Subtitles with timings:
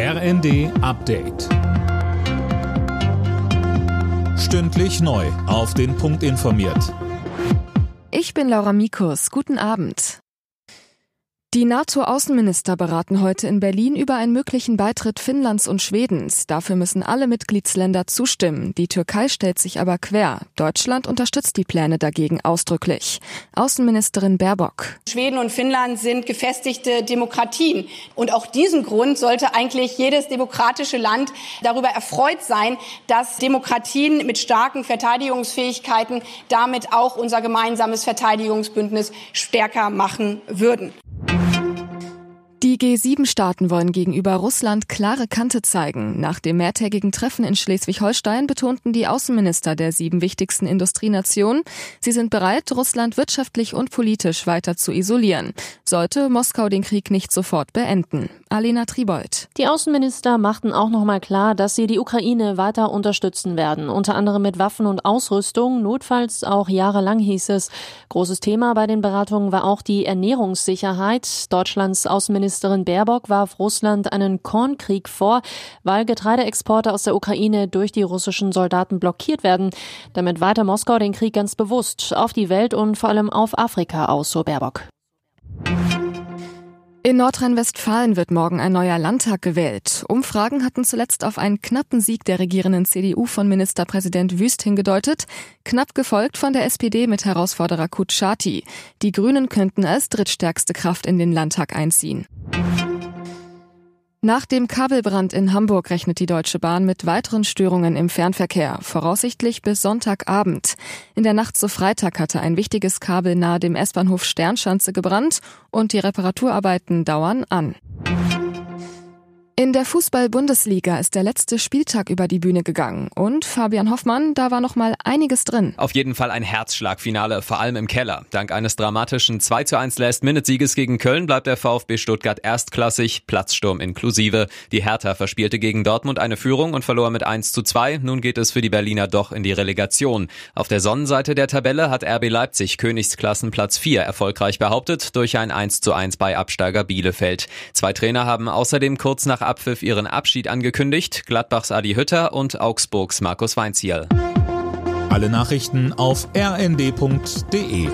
[0.00, 1.48] RND Update.
[4.38, 5.26] Stündlich neu.
[5.48, 6.94] Auf den Punkt informiert.
[8.12, 9.32] Ich bin Laura Mikus.
[9.32, 10.20] Guten Abend.
[11.54, 16.46] Die NATO-Außenminister beraten heute in Berlin über einen möglichen Beitritt Finnlands und Schwedens.
[16.46, 18.74] Dafür müssen alle Mitgliedsländer zustimmen.
[18.74, 20.40] Die Türkei stellt sich aber quer.
[20.56, 23.20] Deutschland unterstützt die Pläne dagegen ausdrücklich.
[23.56, 24.98] Außenministerin Baerbock.
[25.08, 27.88] Schweden und Finnland sind gefestigte Demokratien.
[28.14, 32.76] Und auch diesen Grund sollte eigentlich jedes demokratische Land darüber erfreut sein,
[33.06, 40.92] dass Demokratien mit starken Verteidigungsfähigkeiten damit auch unser gemeinsames Verteidigungsbündnis stärker machen würden.
[42.68, 46.20] Die G7-Staaten wollen gegenüber Russland klare Kante zeigen.
[46.20, 51.62] Nach dem mehrtägigen Treffen in Schleswig-Holstein betonten die Außenminister der sieben wichtigsten Industrienationen,
[51.98, 55.54] sie sind bereit, Russland wirtschaftlich und politisch weiter zu isolieren.
[55.82, 58.28] Sollte Moskau den Krieg nicht sofort beenden.
[58.50, 59.48] Alena Tribold.
[59.56, 64.14] Die Außenminister machten auch noch mal klar, dass sie die Ukraine weiter unterstützen werden, unter
[64.14, 67.70] anderem mit Waffen und Ausrüstung, notfalls auch jahrelang hieß es.
[68.10, 71.50] Großes Thema bei den Beratungen war auch die Ernährungssicherheit.
[71.50, 75.42] Deutschlands Außenminister Außenministerin Baerbock warf Russland einen Kornkrieg vor,
[75.84, 79.70] weil Getreideexporte aus der Ukraine durch die russischen Soldaten blockiert werden.
[80.12, 84.06] Damit weiter Moskau den Krieg ganz bewusst auf die Welt und vor allem auf Afrika
[84.06, 84.82] aus, so Baerbock.
[87.08, 90.04] In Nordrhein-Westfalen wird morgen ein neuer Landtag gewählt.
[90.08, 95.24] Umfragen hatten zuletzt auf einen knappen Sieg der regierenden CDU von Ministerpräsident Wüst hingedeutet,
[95.64, 98.64] knapp gefolgt von der SPD mit Herausforderer Kutschati.
[99.00, 102.26] Die Grünen könnten als drittstärkste Kraft in den Landtag einziehen.
[104.20, 109.62] Nach dem Kabelbrand in Hamburg rechnet die Deutsche Bahn mit weiteren Störungen im Fernverkehr, voraussichtlich
[109.62, 110.74] bis Sonntagabend.
[111.14, 115.38] In der Nacht zu Freitag hatte ein wichtiges Kabel nahe dem S-Bahnhof Sternschanze gebrannt
[115.70, 117.76] und die Reparaturarbeiten dauern an.
[119.58, 123.10] In der Fußball-Bundesliga ist der letzte Spieltag über die Bühne gegangen.
[123.12, 125.74] Und Fabian Hoffmann, da war noch mal einiges drin.
[125.78, 128.24] Auf jeden Fall ein Herzschlagfinale, vor allem im Keller.
[128.30, 133.80] Dank eines dramatischen 2 zu 1 Last-Minute-Sieges gegen Köln bleibt der VfB Stuttgart erstklassig, Platzsturm
[133.80, 134.46] inklusive.
[134.70, 137.98] Die Hertha verspielte gegen Dortmund eine Führung und verlor mit 1 zu 2.
[137.98, 140.28] Nun geht es für die Berliner doch in die Relegation.
[140.54, 145.80] Auf der Sonnenseite der Tabelle hat RB Leipzig Königsklassenplatz 4 erfolgreich behauptet durch ein 1
[145.80, 147.48] zu 1 bei Absteiger Bielefeld.
[147.72, 151.24] Zwei Trainer haben außerdem kurz nach Abpfiff ihren Abschied angekündigt.
[151.26, 154.06] Gladbachs Adi Hütter und Augsburgs Markus Weinzierl.
[155.10, 157.88] Alle Nachrichten auf rnd.de